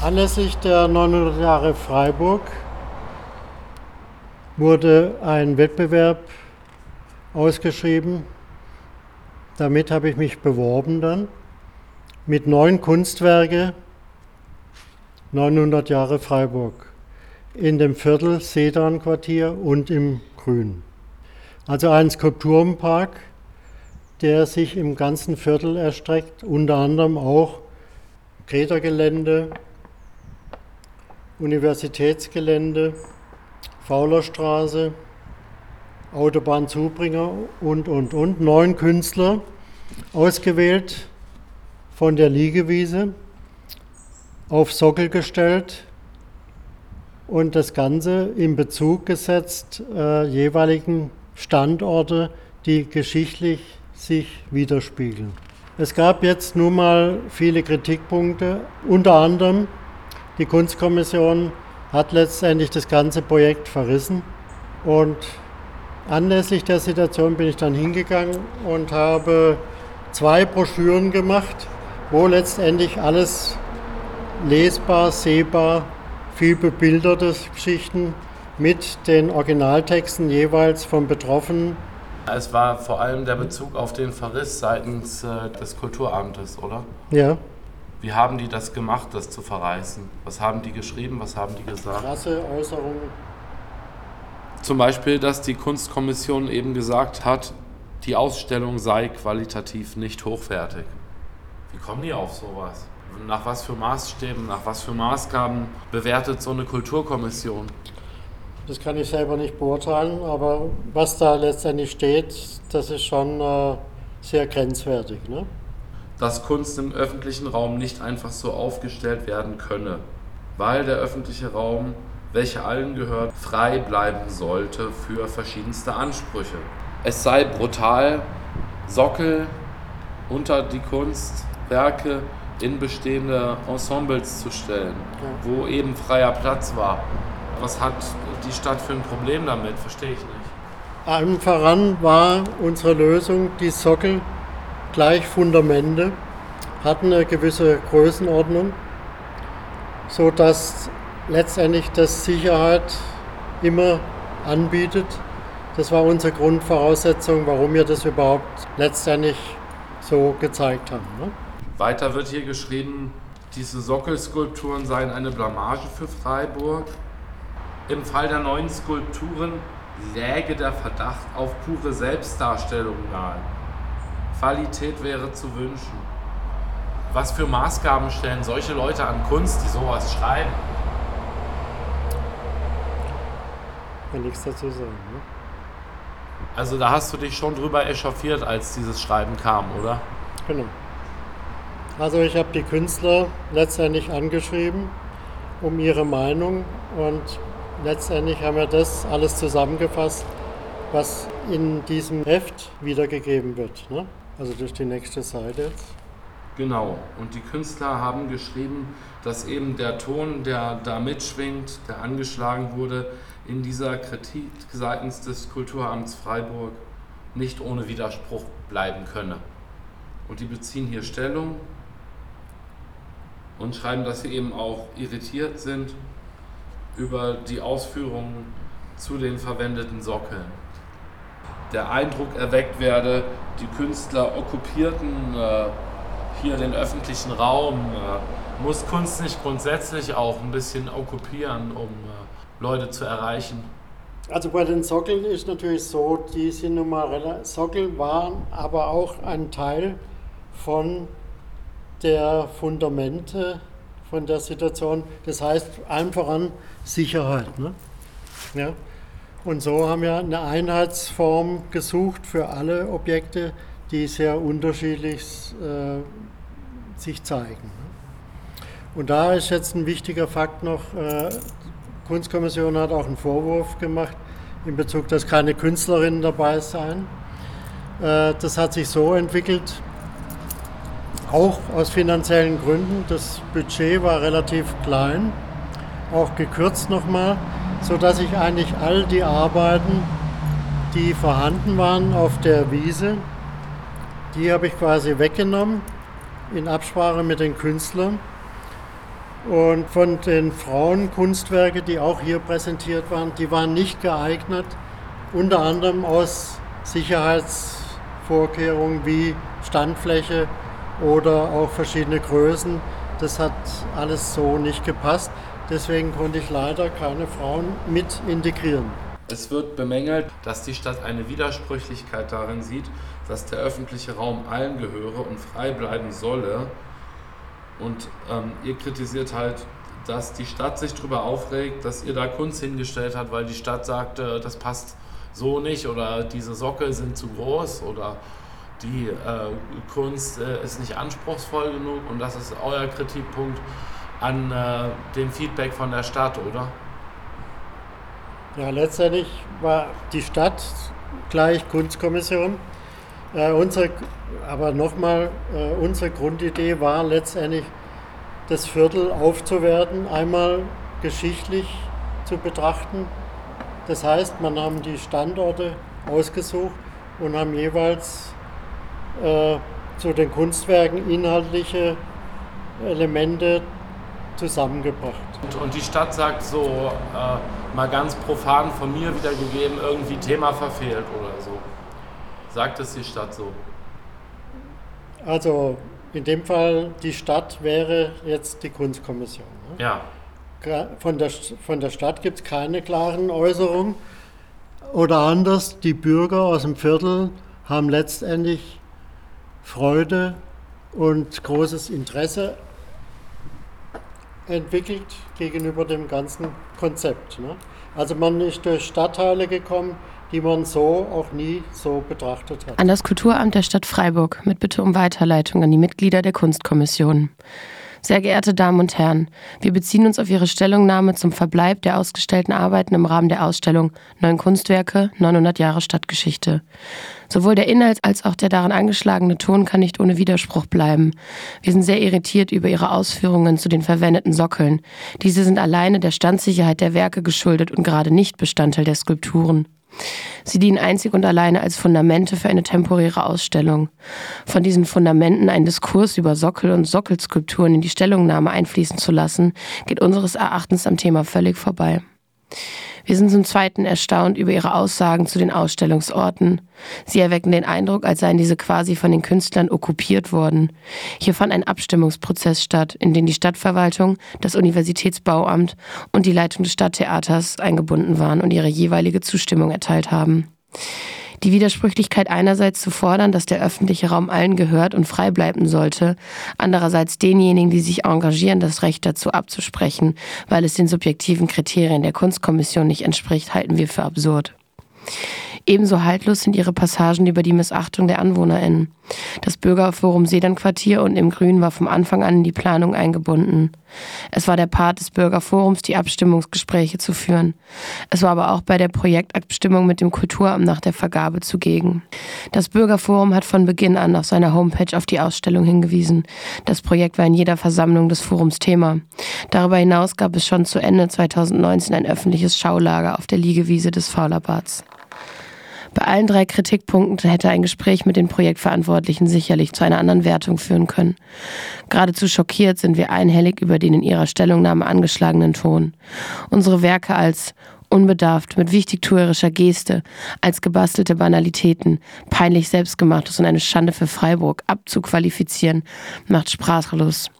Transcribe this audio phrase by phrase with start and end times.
[0.00, 2.42] Anlässlich der 900 Jahre Freiburg
[4.56, 6.20] wurde ein Wettbewerb
[7.34, 8.22] ausgeschrieben.
[9.56, 11.26] Damit habe ich mich beworben dann
[12.26, 13.74] mit neun Kunstwerke
[15.32, 16.92] 900 Jahre Freiburg
[17.54, 20.84] in dem Viertel Sedan-Quartier und im Grün.
[21.66, 23.18] Also ein Skulpturenpark,
[24.22, 27.58] der sich im ganzen Viertel erstreckt, unter anderem auch
[28.46, 29.50] Kreta-Gelände,
[31.40, 32.94] Universitätsgelände,
[33.86, 34.92] Faulerstraße,
[36.12, 37.30] Autobahnzubringer
[37.60, 38.40] und, und, und.
[38.40, 39.40] Neun Künstler,
[40.12, 41.08] ausgewählt
[41.94, 43.14] von der Liegewiese,
[44.48, 45.84] auf Sockel gestellt
[47.26, 52.30] und das Ganze in Bezug gesetzt äh, jeweiligen Standorte,
[52.66, 53.60] die geschichtlich
[53.94, 55.32] sich widerspiegeln.
[55.76, 59.68] Es gab jetzt nun mal viele Kritikpunkte, unter anderem
[60.38, 61.52] die Kunstkommission
[61.92, 64.22] hat letztendlich das ganze Projekt verrissen.
[64.84, 65.16] Und
[66.08, 69.56] anlässlich der Situation bin ich dann hingegangen und habe
[70.12, 71.66] zwei Broschüren gemacht,
[72.10, 73.56] wo letztendlich alles
[74.46, 75.84] lesbar, sehbar,
[76.36, 78.14] viel bebilderte Geschichten
[78.58, 81.76] mit den Originaltexten jeweils von Betroffenen.
[82.32, 86.84] Es war vor allem der Bezug auf den Verriss seitens äh, des Kulturamtes, oder?
[87.10, 87.38] Ja.
[88.00, 90.08] Wie haben die das gemacht, das zu verreißen?
[90.24, 91.18] Was haben die geschrieben?
[91.20, 92.02] Was haben die gesagt?
[92.02, 93.10] Krasse Äußerungen.
[94.62, 97.52] Zum Beispiel, dass die Kunstkommission eben gesagt hat,
[98.04, 100.84] die Ausstellung sei qualitativ nicht hochwertig.
[101.72, 102.86] Wie kommen die auf sowas?
[103.26, 107.66] Nach was für Maßstäben, nach was für Maßgaben bewertet so eine Kulturkommission?
[108.68, 112.34] Das kann ich selber nicht beurteilen, aber was da letztendlich steht,
[112.70, 113.76] das ist schon äh,
[114.20, 115.18] sehr grenzwertig.
[115.28, 115.46] Ne?
[116.18, 119.98] Dass Kunst im öffentlichen Raum nicht einfach so aufgestellt werden könne,
[120.56, 121.94] weil der öffentliche Raum,
[122.32, 126.58] welcher allen gehört, frei bleiben sollte für verschiedenste Ansprüche.
[127.04, 128.22] Es sei brutal,
[128.88, 129.46] Sockel
[130.28, 132.22] unter die Kunstwerke
[132.60, 134.94] in bestehende Ensembles zu stellen,
[135.42, 136.98] wo eben freier Platz war.
[137.60, 137.92] Was hat
[138.46, 139.78] die Stadt für ein Problem damit?
[139.78, 141.06] Verstehe ich nicht.
[141.06, 144.20] Allen voran war unsere Lösung, die Sockel
[144.98, 146.10] gleich Fundamente,
[146.82, 148.72] hatten eine gewisse Größenordnung,
[150.08, 150.90] sodass
[151.28, 152.82] letztendlich das Sicherheit
[153.62, 154.00] immer
[154.44, 155.06] anbietet.
[155.76, 159.36] Das war unsere Grundvoraussetzung, warum wir das überhaupt letztendlich
[160.00, 161.06] so gezeigt haben.
[161.20, 161.30] Ne?
[161.76, 163.12] Weiter wird hier geschrieben,
[163.54, 166.86] diese Sockelskulpturen seien eine Blamage für Freiburg.
[167.88, 169.52] Im Fall der neuen Skulpturen
[170.16, 173.36] läge der Verdacht auf pure Selbstdarstellung nahe.
[174.38, 175.98] Qualität wäre zu wünschen.
[177.12, 180.50] Was für Maßgaben stellen solche Leute an Kunst, die sowas schreiben?
[184.12, 184.86] Kann nichts dazu sagen.
[185.12, 185.20] Ne?
[186.56, 190.00] Also da hast du dich schon drüber echauffiert, als dieses Schreiben kam, oder?
[190.46, 190.64] Genau.
[191.98, 194.88] Also ich habe die Künstler letztendlich angeschrieben
[195.60, 196.64] um ihre Meinung
[196.96, 197.22] und
[197.84, 200.24] letztendlich haben wir das alles zusammengefasst,
[200.92, 203.90] was in diesem Heft wiedergegeben wird.
[203.90, 204.06] Ne?
[204.38, 205.86] Also durch die nächste Seite jetzt.
[206.56, 206.98] Genau.
[207.18, 208.94] Und die Künstler haben geschrieben,
[209.24, 213.12] dass eben der Ton, der da mitschwingt, der angeschlagen wurde,
[213.46, 216.72] in dieser Kritik seitens des Kulturamts Freiburg
[217.34, 219.38] nicht ohne Widerspruch bleiben könne.
[220.28, 221.56] Und die beziehen hier Stellung
[223.58, 225.94] und schreiben, dass sie eben auch irritiert sind
[226.96, 228.52] über die Ausführungen
[228.96, 230.44] zu den verwendeten Sockeln
[231.72, 233.24] der Eindruck erweckt werde,
[233.60, 235.64] die Künstler okkupierten äh,
[236.42, 237.74] hier den öffentlichen Raum.
[237.74, 243.62] Äh, muss Kunst nicht grundsätzlich auch ein bisschen okkupieren, um äh, Leute zu erreichen?
[244.30, 249.22] Also bei den Sockeln ist natürlich so, die sind nun mal Sockel waren aber auch
[249.22, 249.94] ein Teil
[250.52, 251.08] von
[252.02, 253.60] der Fundamente,
[254.10, 255.04] von der Situation.
[255.24, 256.52] Das heißt einfach an
[256.84, 257.58] Sicherheit.
[257.58, 257.72] Ne?
[258.54, 258.72] Ja.
[259.48, 263.54] Und so haben wir eine Einheitsform gesucht für alle Objekte,
[263.90, 266.02] die sehr unterschiedlich äh,
[267.00, 267.70] sich zeigen.
[268.94, 273.78] Und da ist jetzt ein wichtiger Fakt noch, äh, die Kunstkommission hat auch einen Vorwurf
[273.78, 274.18] gemacht
[274.66, 277.06] in Bezug, dass keine Künstlerinnen dabei seien.
[278.02, 279.80] Äh, das hat sich so entwickelt,
[281.32, 283.06] auch aus finanziellen Gründen.
[283.08, 285.32] Das Budget war relativ klein,
[286.12, 287.38] auch gekürzt nochmal
[287.82, 290.02] sodass ich eigentlich all die Arbeiten,
[290.94, 293.16] die vorhanden waren auf der Wiese,
[294.34, 295.80] die habe ich quasi weggenommen
[296.54, 298.18] in Absprache mit den Künstlern
[299.48, 304.66] Und von den Frauenkunstwerken, die auch hier präsentiert waren, die waren nicht geeignet,
[305.32, 309.34] unter anderem aus Sicherheitsvorkehrungen wie
[309.64, 310.46] Standfläche
[311.02, 312.78] oder auch verschiedene Größen.
[313.20, 313.52] Das hat
[313.96, 315.30] alles so nicht gepasst.
[315.70, 318.90] Deswegen konnte ich leider keine Frauen mit integrieren.
[319.30, 322.84] Es wird bemängelt, dass die Stadt eine Widersprüchlichkeit darin sieht,
[323.28, 326.68] dass der öffentliche Raum allen gehöre und frei bleiben solle.
[327.78, 329.56] Und ähm, ihr kritisiert halt,
[330.06, 333.84] dass die Stadt sich darüber aufregt, dass ihr da Kunst hingestellt habt, weil die Stadt
[333.84, 334.96] sagte, das passt
[335.34, 338.16] so nicht oder diese Sockel sind zu groß oder
[338.82, 339.50] die äh,
[339.92, 343.60] Kunst äh, ist nicht anspruchsvoll genug und das ist euer Kritikpunkt
[344.20, 346.68] an äh, dem Feedback von der Stadt, oder?
[348.56, 349.28] Ja, letztendlich
[349.60, 350.62] war die Stadt
[351.30, 352.58] gleich Kunstkommission.
[353.34, 353.90] Äh, unsere,
[354.48, 357.64] aber nochmal, äh, unsere Grundidee war letztendlich,
[358.48, 360.60] das Viertel aufzuwerten, einmal
[361.02, 361.66] geschichtlich
[362.24, 363.06] zu betrachten.
[363.86, 365.72] Das heißt, man haben die Standorte
[366.10, 366.72] ausgesucht
[367.20, 368.32] und haben jeweils
[369.22, 369.56] äh,
[369.98, 371.96] zu den Kunstwerken inhaltliche
[372.86, 373.60] Elemente
[374.38, 375.14] zusammengebracht.
[375.42, 380.52] Und, und die Stadt sagt so, äh, mal ganz profan von mir wiedergegeben, irgendwie Thema
[380.52, 381.50] verfehlt oder so.
[382.54, 383.52] Sagt es die Stadt so?
[385.26, 385.76] Also
[386.12, 389.46] in dem Fall, die Stadt wäre jetzt die Kunstkommission.
[389.76, 389.84] Ne?
[389.84, 390.00] Ja.
[390.98, 393.94] Von der, von der Stadt gibt es keine klaren Äußerungen.
[394.92, 397.30] Oder anders, die Bürger aus dem Viertel
[397.64, 398.80] haben letztendlich
[399.62, 400.34] Freude
[400.92, 402.56] und großes Interesse
[404.48, 405.06] entwickelt
[405.38, 406.48] gegenüber dem ganzen
[406.78, 407.38] Konzept.
[407.38, 407.56] Ne?
[407.96, 409.96] Also man ist durch Stadtteile gekommen,
[410.32, 412.78] die man so auch nie so betrachtet hat.
[412.78, 417.30] An das Kulturamt der Stadt Freiburg mit Bitte um Weiterleitung an die Mitglieder der Kunstkommission.
[418.00, 419.28] Sehr geehrte Damen und Herren,
[419.60, 423.92] wir beziehen uns auf Ihre Stellungnahme zum Verbleib der ausgestellten Arbeiten im Rahmen der Ausstellung
[424.20, 426.62] Neun Kunstwerke, 900 Jahre Stadtgeschichte.
[427.28, 431.12] Sowohl der Inhalt als auch der daran angeschlagene Ton kann nicht ohne Widerspruch bleiben.
[431.62, 434.80] Wir sind sehr irritiert über Ihre Ausführungen zu den verwendeten Sockeln.
[435.22, 439.66] Diese sind alleine der Standsicherheit der Werke geschuldet und gerade nicht Bestandteil der Skulpturen.
[440.44, 443.88] Sie dienen einzig und alleine als Fundamente für eine temporäre Ausstellung.
[444.46, 449.52] Von diesen Fundamenten einen Diskurs über Sockel und Sockelskulpturen in die Stellungnahme einfließen zu lassen,
[449.86, 452.02] geht unseres Erachtens am Thema völlig vorbei.
[453.04, 456.60] Wir sind zum Zweiten erstaunt über ihre Aussagen zu den Ausstellungsorten.
[457.06, 460.72] Sie erwecken den Eindruck, als seien diese quasi von den Künstlern okkupiert worden.
[461.18, 465.76] Hier fand ein Abstimmungsprozess statt, in den die Stadtverwaltung, das Universitätsbauamt
[466.12, 470.48] und die Leitung des Stadttheaters eingebunden waren und ihre jeweilige Zustimmung erteilt haben.
[471.42, 476.16] Die Widersprüchlichkeit einerseits zu fordern, dass der öffentliche Raum allen gehört und frei bleiben sollte,
[476.56, 480.14] andererseits denjenigen, die sich engagieren, das Recht dazu abzusprechen,
[480.48, 484.54] weil es den subjektiven Kriterien der Kunstkommission nicht entspricht, halten wir für absurd.
[485.68, 488.88] Ebenso haltlos sind ihre Passagen über die Missachtung der AnwohnerInnen.
[489.42, 493.72] Das Bürgerforum Sedernquartier und im Grün war vom Anfang an in die Planung eingebunden.
[494.30, 497.52] Es war der Part des Bürgerforums, die Abstimmungsgespräche zu führen.
[498.08, 502.02] Es war aber auch bei der Projektabstimmung mit dem Kulturamt nach der Vergabe zugegen.
[502.50, 506.22] Das Bürgerforum hat von Beginn an auf seiner Homepage auf die Ausstellung hingewiesen.
[506.64, 509.00] Das Projekt war in jeder Versammlung des Forums Thema.
[509.50, 514.08] Darüber hinaus gab es schon zu Ende 2019 ein öffentliches Schaulager auf der Liegewiese des
[514.08, 514.82] Faulerbads.
[515.94, 520.58] Bei allen drei Kritikpunkten hätte ein Gespräch mit den Projektverantwortlichen sicherlich zu einer anderen Wertung
[520.58, 521.16] führen können.
[521.88, 525.94] Geradezu schockiert sind wir einhellig über den in ihrer Stellungnahme angeschlagenen Ton.
[526.50, 527.54] Unsere Werke als
[527.90, 530.02] unbedarft, mit wichtigtuerischer Geste,
[530.40, 535.82] als gebastelte Banalitäten, peinlich selbstgemachtes und eine Schande für Freiburg abzuqualifizieren,
[536.26, 537.30] macht sprachlos.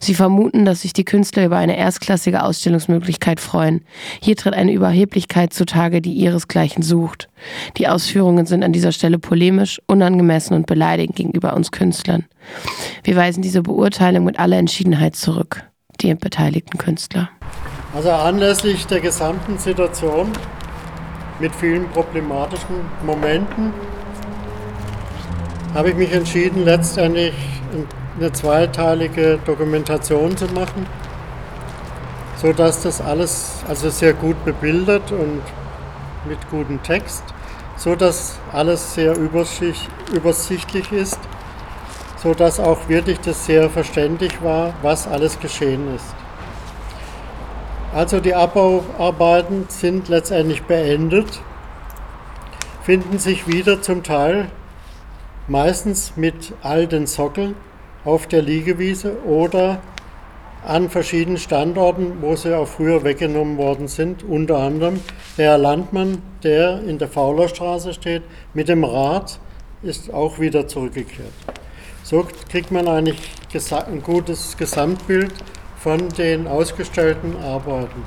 [0.00, 3.84] Sie vermuten, dass sich die Künstler über eine erstklassige Ausstellungsmöglichkeit freuen.
[4.20, 7.28] Hier tritt eine Überheblichkeit zutage, die ihresgleichen sucht.
[7.76, 12.24] Die Ausführungen sind an dieser Stelle polemisch, unangemessen und beleidigend gegenüber uns Künstlern.
[13.04, 15.64] Wir weisen diese Beurteilung mit aller Entschiedenheit zurück.
[16.00, 17.30] Die beteiligten Künstler.
[17.94, 20.32] Also anlässlich der gesamten Situation
[21.38, 23.72] mit vielen problematischen Momenten
[25.74, 27.34] habe ich mich entschieden, letztendlich
[28.18, 30.86] eine zweiteilige Dokumentation zu machen,
[32.36, 35.42] so dass das alles also sehr gut bebildert und
[36.26, 37.24] mit gutem Text,
[37.76, 41.18] so dass alles sehr übersichtlich ist,
[42.22, 46.14] so dass auch wirklich das sehr verständlich war, was alles geschehen ist.
[47.94, 51.40] Also die Abbauarbeiten sind letztendlich beendet,
[52.82, 54.50] finden sich wieder zum Teil
[55.46, 57.54] meistens mit alten Sockeln
[58.04, 59.80] auf der Liegewiese oder
[60.64, 64.22] an verschiedenen Standorten, wo sie auch früher weggenommen worden sind.
[64.22, 65.00] Unter anderem
[65.36, 68.22] der Landmann, der in der Faulerstraße steht,
[68.54, 69.40] mit dem Rad
[69.82, 71.32] ist auch wieder zurückgekehrt.
[72.04, 73.18] So kriegt man eigentlich
[73.70, 75.32] ein gutes Gesamtbild
[75.78, 78.04] von den ausgestellten Arbeiten.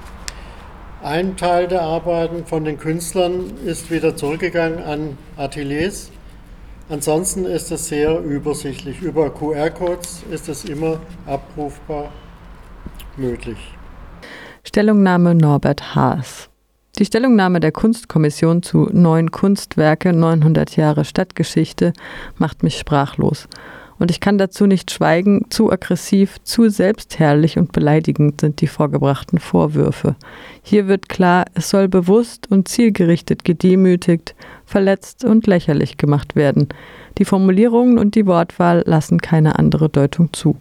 [1.03, 6.11] Ein Teil der Arbeiten von den Künstlern ist wieder zurückgegangen an Ateliers.
[6.87, 9.01] Ansonsten ist es sehr übersichtlich.
[9.01, 12.11] Über QR-Codes ist es immer abrufbar
[13.17, 13.57] möglich.
[14.63, 16.49] Stellungnahme Norbert Haas.
[16.99, 21.91] Die Stellungnahme der Kunstkommission zu Neuen Kunstwerke 900 Jahre Stadtgeschichte
[22.37, 23.47] macht mich sprachlos.
[23.97, 29.39] Und ich kann dazu nicht schweigen, zu aggressiv, zu selbstherrlich und beleidigend sind die vorgebrachten
[29.39, 30.15] Vorwürfe.
[30.61, 34.35] Hier wird klar, es soll bewusst und zielgerichtet gedemütigt,
[34.65, 36.67] verletzt und lächerlich gemacht werden.
[37.17, 40.57] Die Formulierungen und die Wortwahl lassen keine andere Deutung zu.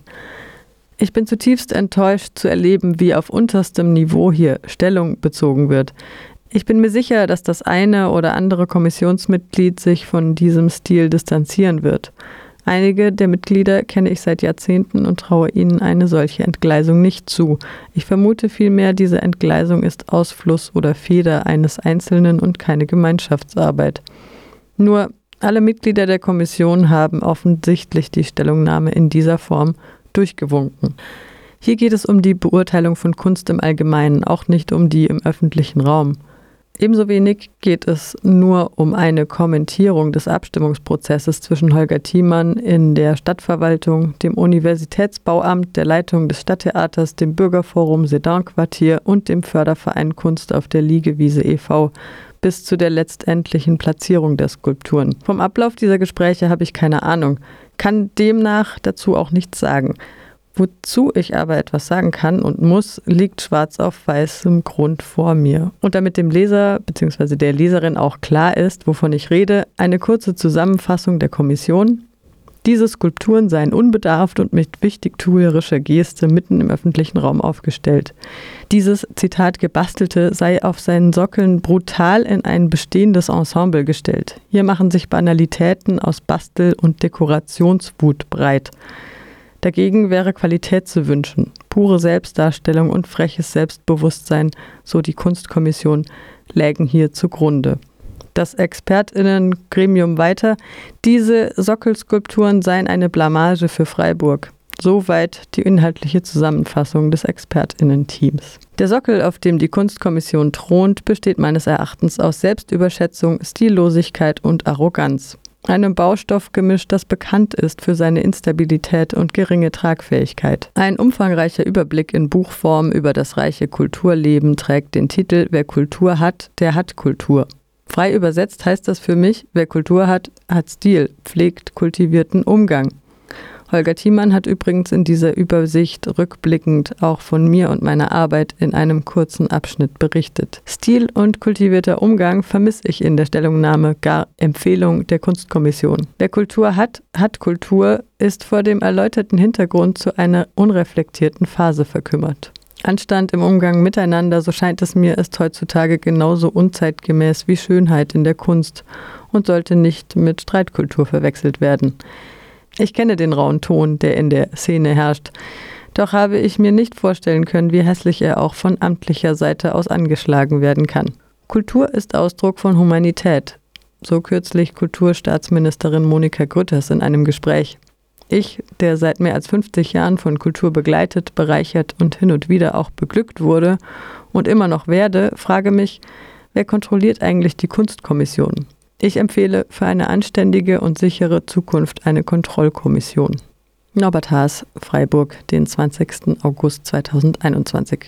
[0.97, 5.93] Ich bin zutiefst enttäuscht zu erleben, wie auf unterstem Niveau hier Stellung bezogen wird.
[6.51, 11.83] Ich bin mir sicher, dass das eine oder andere Kommissionsmitglied sich von diesem Stil distanzieren
[11.83, 12.13] wird.
[12.67, 17.59] Einige der Mitglieder kenne ich seit Jahrzehnten und traue ihnen eine solche Entgleisung nicht zu.
[17.93, 24.03] Ich vermute vielmehr, diese Entgleisung ist Ausfluss oder Feder eines Einzelnen und keine Gemeinschaftsarbeit.
[24.79, 29.75] Nur alle Mitglieder der Kommission haben offensichtlich die Stellungnahme in dieser Form
[30.15, 30.95] durchgewunken.
[31.61, 35.21] Hier geht es um die Beurteilung von Kunst im Allgemeinen, auch nicht um die im
[35.25, 36.15] öffentlichen Raum.
[36.81, 43.17] Ebenso wenig geht es nur um eine Kommentierung des Abstimmungsprozesses zwischen Holger Thiemann in der
[43.17, 50.67] Stadtverwaltung, dem Universitätsbauamt, der Leitung des Stadttheaters, dem Bürgerforum Sedan-Quartier und dem Förderverein Kunst auf
[50.67, 51.93] der Liegewiese e.V.
[52.41, 55.15] bis zu der letztendlichen Platzierung der Skulpturen.
[55.25, 57.39] Vom Ablauf dieser Gespräche habe ich keine Ahnung,
[57.79, 59.95] kann demnach dazu auch nichts sagen.
[60.57, 65.73] Wozu ich aber etwas sagen kann und muss, liegt schwarz auf weißem Grund vor mir.
[65.81, 67.35] Und damit dem Leser bzw.
[67.35, 72.05] der Leserin auch klar ist, wovon ich rede, eine kurze Zusammenfassung der Kommission.
[72.67, 78.15] Diese Skulpturen seien unbedarft und mit wichtigtuerischer Geste mitten im öffentlichen Raum aufgestellt.
[78.73, 84.41] Dieses Zitat gebastelte sei auf seinen Sockeln brutal in ein bestehendes Ensemble gestellt.
[84.49, 88.71] Hier machen sich Banalitäten aus Bastel- und Dekorationswut breit.
[89.65, 94.51] Dagegen wäre Qualität zu wünschen, pure Selbstdarstellung und freches Selbstbewusstsein,
[94.83, 96.05] so die Kunstkommission,
[96.53, 97.79] lägen hier zugrunde.
[98.35, 100.59] Das Expertinnengremium weiter,
[101.07, 104.53] diese Sockelskulpturen seien eine Blamage für Freiburg.
[104.83, 108.59] Soweit die inhaltliche Zusammenfassung des Expertinnen-Teams.
[108.79, 115.39] Der Sockel, auf dem die Kunstkommission thront, besteht meines Erachtens aus Selbstüberschätzung, Stillosigkeit und Arroganz
[115.69, 120.71] einem Baustoffgemisch, das bekannt ist für seine Instabilität und geringe Tragfähigkeit.
[120.75, 126.51] Ein umfangreicher Überblick in Buchform über das reiche Kulturleben trägt den Titel Wer Kultur hat,
[126.59, 127.49] der hat Kultur.
[127.87, 132.89] Frei übersetzt heißt das für mich, wer Kultur hat, hat Stil, pflegt kultivierten Umgang.
[133.73, 138.75] Holger Thiemann hat übrigens in dieser Übersicht rückblickend auch von mir und meiner Arbeit in
[138.75, 140.63] einem kurzen Abschnitt berichtet.
[140.67, 146.07] Stil und kultivierter Umgang vermisse ich in der Stellungnahme, gar Empfehlung der Kunstkommission.
[146.19, 152.53] Wer Kultur hat, hat Kultur, ist vor dem erläuterten Hintergrund zu einer unreflektierten Phase verkümmert.
[152.85, 158.25] Anstand im Umgang miteinander, so scheint es mir, ist heutzutage genauso unzeitgemäß wie Schönheit in
[158.25, 158.85] der Kunst
[159.33, 161.95] und sollte nicht mit Streitkultur verwechselt werden.
[162.79, 165.31] Ich kenne den rauen Ton, der in der Szene herrscht.
[165.95, 169.87] Doch habe ich mir nicht vorstellen können, wie hässlich er auch von amtlicher Seite aus
[169.87, 171.13] angeschlagen werden kann.
[171.47, 173.59] Kultur ist Ausdruck von Humanität.
[174.03, 177.79] So kürzlich Kulturstaatsministerin Monika Grütters in einem Gespräch.
[178.29, 182.75] Ich, der seit mehr als 50 Jahren von Kultur begleitet, bereichert und hin und wieder
[182.75, 183.79] auch beglückt wurde
[184.33, 186.01] und immer noch werde, frage mich,
[186.55, 188.67] wer kontrolliert eigentlich die Kunstkommission?
[189.05, 193.37] Ich empfehle für eine anständige und sichere Zukunft eine Kontrollkommission.
[193.93, 196.43] Norbert Haas, Freiburg, den 20.
[196.43, 198.01] August 2021.